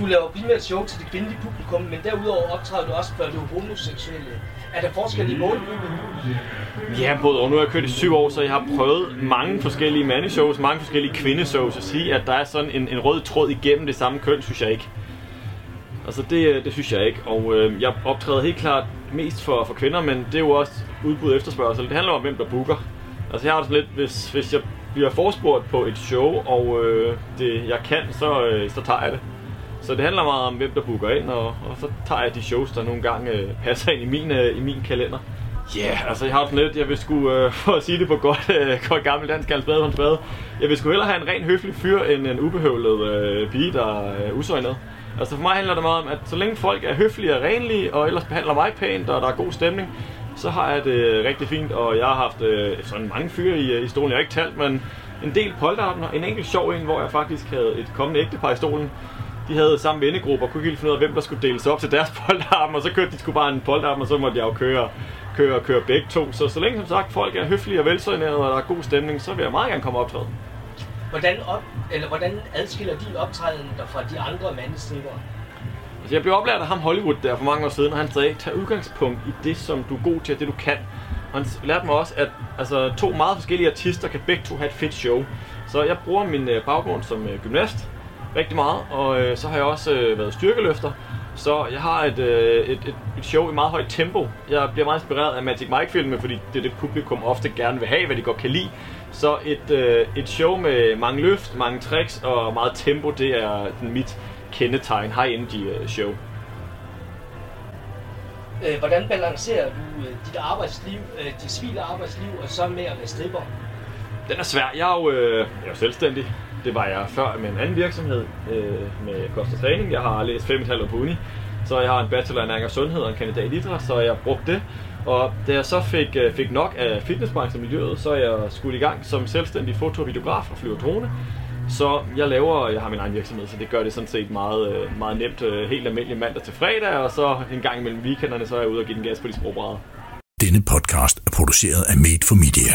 Du 0.00 0.06
laver 0.06 0.28
primært 0.28 0.62
show 0.62 0.86
til 0.86 0.98
det 0.98 1.06
kvindelige 1.10 1.38
publikum, 1.42 1.82
men 1.82 2.00
derudover 2.04 2.50
optræder 2.50 2.86
du 2.86 2.92
også 2.92 3.14
for 3.14 3.24
det 3.24 3.34
homoseksuelle. 3.34 4.26
Er 4.74 4.80
der 4.80 4.90
forskel 4.90 5.32
i 5.32 5.38
målgruppen? 5.38 5.88
Ja, 7.00 7.18
både 7.22 7.40
og 7.40 7.50
nu 7.50 7.56
har 7.56 7.62
jeg 7.62 7.72
kørt 7.72 7.84
i 7.84 7.90
syv 7.90 8.14
år, 8.16 8.28
så 8.28 8.42
jeg 8.42 8.50
har 8.50 8.66
prøvet 8.76 9.22
mange 9.22 9.62
forskellige 9.62 10.04
mandeshows, 10.04 10.58
mange 10.58 10.80
forskellige 10.80 11.14
kvindeshows. 11.14 11.76
At 11.76 11.82
sige, 11.82 12.14
at 12.14 12.22
der 12.26 12.32
er 12.32 12.44
sådan 12.44 12.70
en, 12.70 12.88
en 12.88 12.98
rød 12.98 13.20
tråd 13.20 13.50
igennem 13.50 13.86
det 13.86 13.94
samme 13.94 14.18
køn, 14.18 14.42
synes 14.42 14.62
jeg 14.62 14.70
ikke. 14.70 14.88
Altså 16.06 16.22
det, 16.30 16.64
det 16.64 16.72
synes 16.72 16.92
jeg 16.92 17.06
ikke, 17.06 17.20
og 17.26 17.54
øh, 17.54 17.82
jeg 17.82 17.92
optræder 18.04 18.42
helt 18.42 18.56
klart 18.56 18.84
mest 19.12 19.44
for, 19.44 19.64
for 19.64 19.74
kvinder, 19.74 20.02
men 20.02 20.26
det 20.26 20.34
er 20.34 20.38
jo 20.38 20.50
også 20.50 20.72
udbud 21.04 21.30
og 21.30 21.36
efterspørgsel. 21.36 21.84
Det 21.84 21.92
handler 21.92 22.12
om, 22.12 22.22
hvem 22.22 22.36
der 22.36 22.44
booker. 22.44 22.84
Altså 23.32 23.46
jeg 23.46 23.54
har 23.54 23.60
det 23.60 23.68
sådan 23.68 23.82
lidt, 23.82 23.94
hvis, 23.94 24.30
hvis 24.30 24.52
jeg 24.52 24.60
bliver 24.94 25.10
forspurgt 25.10 25.68
på 25.70 25.84
et 25.84 25.98
show, 25.98 26.42
og 26.46 26.84
øh, 26.84 27.16
det 27.38 27.68
jeg 27.68 27.78
kan, 27.84 28.02
så, 28.10 28.46
øh, 28.46 28.70
så 28.70 28.82
tager 28.82 29.02
jeg 29.02 29.12
det. 29.12 29.20
Så 29.80 29.94
det 29.94 30.04
handler 30.04 30.24
meget 30.24 30.42
om, 30.42 30.54
hvem 30.54 30.70
der 30.70 30.80
booker 30.80 31.10
ind, 31.10 31.30
og, 31.30 31.46
og 31.46 31.76
så 31.80 31.86
tager 32.06 32.22
jeg 32.22 32.34
de 32.34 32.42
shows, 32.42 32.70
der 32.70 32.82
nogle 32.82 33.02
gange 33.02 33.30
øh, 33.30 33.50
passer 33.64 33.92
ind 33.92 34.02
i 34.02 34.06
min, 34.06 34.30
øh, 34.30 34.58
i 34.58 34.60
min 34.60 34.82
kalender. 34.84 35.18
Ja, 35.76 35.86
yeah, 35.86 36.08
altså 36.08 36.24
jeg 36.24 36.34
har 36.34 36.44
sådan 36.44 36.58
lidt, 36.58 36.76
jeg 36.76 36.88
vil 36.88 36.98
sgu, 36.98 37.30
øh, 37.30 37.52
for 37.64 37.72
at 37.72 37.82
sige 37.82 37.98
det 37.98 38.08
på 38.08 38.16
godt, 38.16 38.50
øh, 38.60 38.78
godt 38.88 39.04
gammel 39.04 39.28
dansk, 39.28 39.48
kaldes 39.48 39.64
spade 39.64 39.84
på 39.84 39.92
spade. 39.92 40.18
Jeg 40.60 40.68
vil 40.68 40.76
sgu 40.76 40.88
hellere 40.88 41.08
have 41.08 41.22
en 41.22 41.28
ren 41.28 41.42
høflig 41.42 41.74
fyr, 41.74 42.02
end 42.02 42.26
en 42.26 42.40
ubehøvlet 42.40 43.08
øh, 43.08 43.50
pige, 43.50 43.72
der 43.72 44.00
er 44.00 44.26
øh, 44.26 44.38
usøgnet. 44.38 44.76
Altså 45.18 45.34
for 45.34 45.42
mig 45.42 45.52
handler 45.52 45.74
det 45.74 45.82
meget 45.82 46.02
om, 46.02 46.08
at 46.08 46.18
så 46.24 46.36
længe 46.36 46.56
folk 46.56 46.84
er 46.84 46.94
høflige 46.94 47.36
og 47.36 47.42
renlige, 47.42 47.94
og 47.94 48.06
ellers 48.06 48.24
behandler 48.24 48.54
mig 48.54 48.72
pænt, 48.76 49.10
og 49.10 49.22
der 49.22 49.28
er 49.28 49.36
god 49.36 49.52
stemning, 49.52 49.88
så 50.38 50.50
har 50.50 50.70
jeg 50.70 50.84
det 50.84 51.24
rigtig 51.24 51.48
fint, 51.48 51.72
og 51.72 51.96
jeg 51.96 52.06
har 52.06 52.14
haft 52.14 52.42
øh, 52.42 52.76
sådan 52.82 53.08
mange 53.08 53.28
fyre 53.28 53.58
i, 53.58 53.72
øh, 53.72 53.84
i 53.84 53.88
stolen, 53.88 54.10
jeg 54.10 54.16
har 54.16 54.20
ikke 54.20 54.32
talt, 54.32 54.56
men 54.56 54.82
en 55.24 55.34
del 55.34 55.54
polterabner, 55.60 56.10
en 56.10 56.24
enkelt 56.24 56.46
sjov 56.46 56.70
en, 56.70 56.84
hvor 56.84 57.00
jeg 57.00 57.10
faktisk 57.10 57.46
havde 57.46 57.74
et 57.78 57.92
kommende 57.96 58.20
ægtepar 58.20 58.52
i 58.52 58.56
stolen, 58.56 58.90
de 59.48 59.54
havde 59.54 59.78
samme 59.78 60.00
vennegruppe 60.00 60.44
og 60.44 60.50
kunne 60.50 60.60
ikke 60.60 60.68
helt 60.68 60.78
finde 60.78 60.92
ud 60.92 60.96
af, 60.96 61.00
hvem 61.02 61.14
der 61.14 61.20
skulle 61.20 61.42
deles 61.42 61.66
op 61.66 61.80
til 61.80 61.90
deres 61.90 62.10
polterabner, 62.26 62.76
og 62.76 62.82
så 62.82 62.92
kørte 62.94 63.10
de 63.10 63.18
sgu 63.18 63.32
bare 63.32 63.52
en 63.52 63.60
polterabner, 63.60 64.02
og 64.02 64.08
så 64.08 64.18
måtte 64.18 64.38
jeg 64.38 64.44
jo 64.44 64.52
køre, 64.52 64.88
køre, 65.36 65.60
køre 65.60 65.80
begge 65.86 66.06
to. 66.10 66.32
Så 66.32 66.48
så 66.48 66.60
længe 66.60 66.78
som 66.78 66.86
sagt 66.86 67.12
folk 67.12 67.36
er 67.36 67.44
høflige 67.44 67.80
og 67.80 67.84
velsøgnerede, 67.84 68.36
og 68.36 68.50
der 68.50 68.56
er 68.56 68.74
god 68.74 68.82
stemning, 68.82 69.20
så 69.20 69.34
vil 69.34 69.42
jeg 69.42 69.52
meget 69.52 69.70
gerne 69.70 69.82
komme 69.82 69.98
optræde. 69.98 70.26
Hvordan, 71.10 71.36
op, 71.46 71.62
eller 71.92 72.08
hvordan 72.08 72.40
adskiller 72.54 72.98
din 72.98 73.16
optræden 73.16 73.70
dig 73.78 73.88
fra 73.88 74.02
de 74.02 74.20
andre 74.20 74.54
mandestriber? 74.56 75.10
Altså, 76.08 76.16
jeg 76.16 76.22
blev 76.22 76.34
oplært 76.34 76.60
af 76.60 76.66
ham 76.66 76.78
Hollywood 76.78 77.14
der 77.22 77.36
for 77.36 77.44
mange 77.44 77.66
år 77.66 77.68
siden, 77.68 77.92
og 77.92 77.98
han 77.98 78.10
sagde, 78.10 78.34
tag 78.34 78.56
udgangspunkt 78.56 79.18
i 79.26 79.30
det, 79.44 79.56
som 79.56 79.84
du 79.88 79.94
er 79.94 80.00
god 80.04 80.20
til, 80.20 80.34
og 80.34 80.40
det 80.40 80.48
du 80.48 80.52
kan. 80.52 80.76
Og 81.32 81.38
han 81.38 81.46
lærte 81.64 81.86
mig 81.86 81.94
også, 81.94 82.14
at 82.16 82.28
altså, 82.58 82.92
to 82.96 83.12
meget 83.12 83.36
forskellige 83.36 83.70
artister 83.70 84.08
kan 84.08 84.20
begge 84.26 84.42
to 84.44 84.56
have 84.56 84.66
et 84.66 84.72
fedt 84.72 84.94
show. 84.94 85.24
Så 85.66 85.82
jeg 85.82 85.96
bruger 86.04 86.24
min 86.24 86.48
øh, 86.48 86.64
baggrund 86.64 87.02
som 87.02 87.26
øh, 87.26 87.38
gymnast 87.42 87.88
rigtig 88.36 88.56
meget, 88.56 88.80
og 88.90 89.20
øh, 89.20 89.36
så 89.36 89.48
har 89.48 89.56
jeg 89.56 89.64
også 89.64 89.92
øh, 89.92 90.18
været 90.18 90.34
styrkeløfter. 90.34 90.92
Så 91.34 91.66
jeg 91.72 91.80
har 91.80 92.04
et, 92.04 92.18
øh, 92.18 92.66
et, 92.66 92.70
et, 92.70 92.94
et 93.18 93.24
show 93.24 93.50
i 93.50 93.54
meget 93.54 93.70
højt 93.70 93.86
tempo. 93.88 94.28
Jeg 94.50 94.70
bliver 94.72 94.84
meget 94.84 95.00
inspireret 95.00 95.36
af 95.36 95.42
Magic 95.42 95.68
Mike-filme, 95.68 96.20
fordi 96.20 96.38
det 96.52 96.58
er 96.58 96.62
det 96.62 96.72
publikum 96.78 97.24
ofte 97.24 97.48
gerne 97.48 97.78
vil 97.78 97.88
have, 97.88 98.06
hvad 98.06 98.16
de 98.16 98.22
godt 98.22 98.36
kan 98.36 98.50
lide. 98.50 98.70
Så 99.10 99.36
et, 99.44 99.70
øh, 99.70 100.06
et 100.16 100.28
show 100.28 100.56
med 100.56 100.96
mange 100.96 101.22
løft, 101.22 101.56
mange 101.56 101.80
tricks 101.80 102.22
og 102.24 102.54
meget 102.54 102.72
tempo, 102.74 103.10
det 103.10 103.42
er 103.44 103.66
den 103.80 103.92
mit 103.92 104.18
kendetegn, 104.58 105.12
high 105.12 105.34
energy 105.34 105.62
øh, 105.70 105.88
show. 105.88 106.10
Øh, 108.66 108.78
hvordan 108.78 109.08
balancerer 109.08 109.66
du 109.66 110.00
øh, 110.00 110.14
dit 110.26 110.36
arbejdsliv, 110.40 110.98
dit 111.42 111.50
civile 111.50 111.80
arbejdsliv, 111.80 112.28
og 112.42 112.48
så 112.48 112.68
med 112.68 112.84
at 112.84 112.98
være 112.98 113.06
stripper? 113.06 113.40
Den 114.28 114.38
er 114.38 114.42
svær. 114.42 114.70
Jeg 114.74 114.90
er 114.90 115.00
jo, 115.00 115.10
øh, 115.10 115.38
jeg 115.38 115.64
er 115.64 115.68
jo 115.68 115.74
selvstændig. 115.74 116.24
Det 116.64 116.74
var 116.74 116.84
jeg 116.86 117.04
før 117.08 117.36
med 117.40 117.50
en 117.50 117.58
anden 117.58 117.76
virksomhed 117.76 118.24
øh, 118.50 119.04
med 119.06 119.28
kost 119.34 119.54
og 119.54 119.60
træning. 119.60 119.92
Jeg 119.92 120.00
har 120.00 120.22
læst 120.22 120.50
5,5 120.50 120.82
år 120.82 120.86
på 120.86 120.96
uni, 120.96 121.16
så 121.66 121.80
jeg 121.80 121.90
har 121.90 122.00
en 122.00 122.10
bachelor 122.10 122.42
i 122.42 122.46
næring 122.46 122.64
og 122.64 122.70
sundhed 122.70 123.00
og 123.00 123.10
en 123.10 123.16
kandidat 123.16 123.52
i 123.52 123.56
idræt, 123.56 123.82
så 123.82 124.00
jeg 124.00 124.16
brugte 124.24 124.52
det. 124.52 124.62
Og 125.06 125.32
da 125.46 125.52
jeg 125.52 125.64
så 125.64 125.80
fik, 125.80 126.16
fik 126.34 126.50
nok 126.50 126.74
af 126.78 127.02
fitnessbranchen 127.02 127.62
miljøet, 127.62 127.98
så 127.98 128.14
jeg 128.14 128.38
skulle 128.48 128.76
i 128.76 128.80
gang 128.80 129.04
som 129.04 129.26
selvstændig 129.26 129.76
foto- 129.76 130.02
og 130.02 130.06
videograf 130.06 130.50
og 130.50 130.58
flyver 130.58 130.78
drone. 130.78 131.10
Så 131.68 132.02
jeg 132.16 132.28
laver, 132.28 132.68
jeg 132.68 132.80
har 132.82 132.90
min 132.90 132.98
egen 132.98 133.14
virksomhed, 133.14 133.46
så 133.46 133.56
det 133.58 133.70
gør 133.70 133.82
det 133.82 133.92
sådan 133.92 134.08
set 134.08 134.30
meget, 134.30 134.72
øh, 134.72 134.98
meget 134.98 135.18
nemt, 135.18 135.42
øh, 135.42 135.70
helt 135.70 135.86
almindelig 135.86 136.18
mandag 136.18 136.42
til 136.42 136.52
fredag, 136.52 136.88
og 137.04 137.10
så 137.10 137.36
en 137.52 137.60
gang 137.60 137.80
imellem 137.80 138.00
weekenderne, 138.00 138.46
så 138.46 138.56
er 138.56 138.60
jeg 138.60 138.70
ude 138.70 138.80
og 138.80 138.86
give 138.86 138.96
den 138.98 139.04
gas 139.04 139.20
på 139.20 139.28
de 139.28 139.32
sprogbrædder. 139.32 139.78
Denne 140.40 140.62
podcast 140.62 141.16
er 141.26 141.30
produceret 141.36 141.82
af 141.90 141.96
Made 141.96 142.24
for 142.28 142.34
Media. 142.34 142.74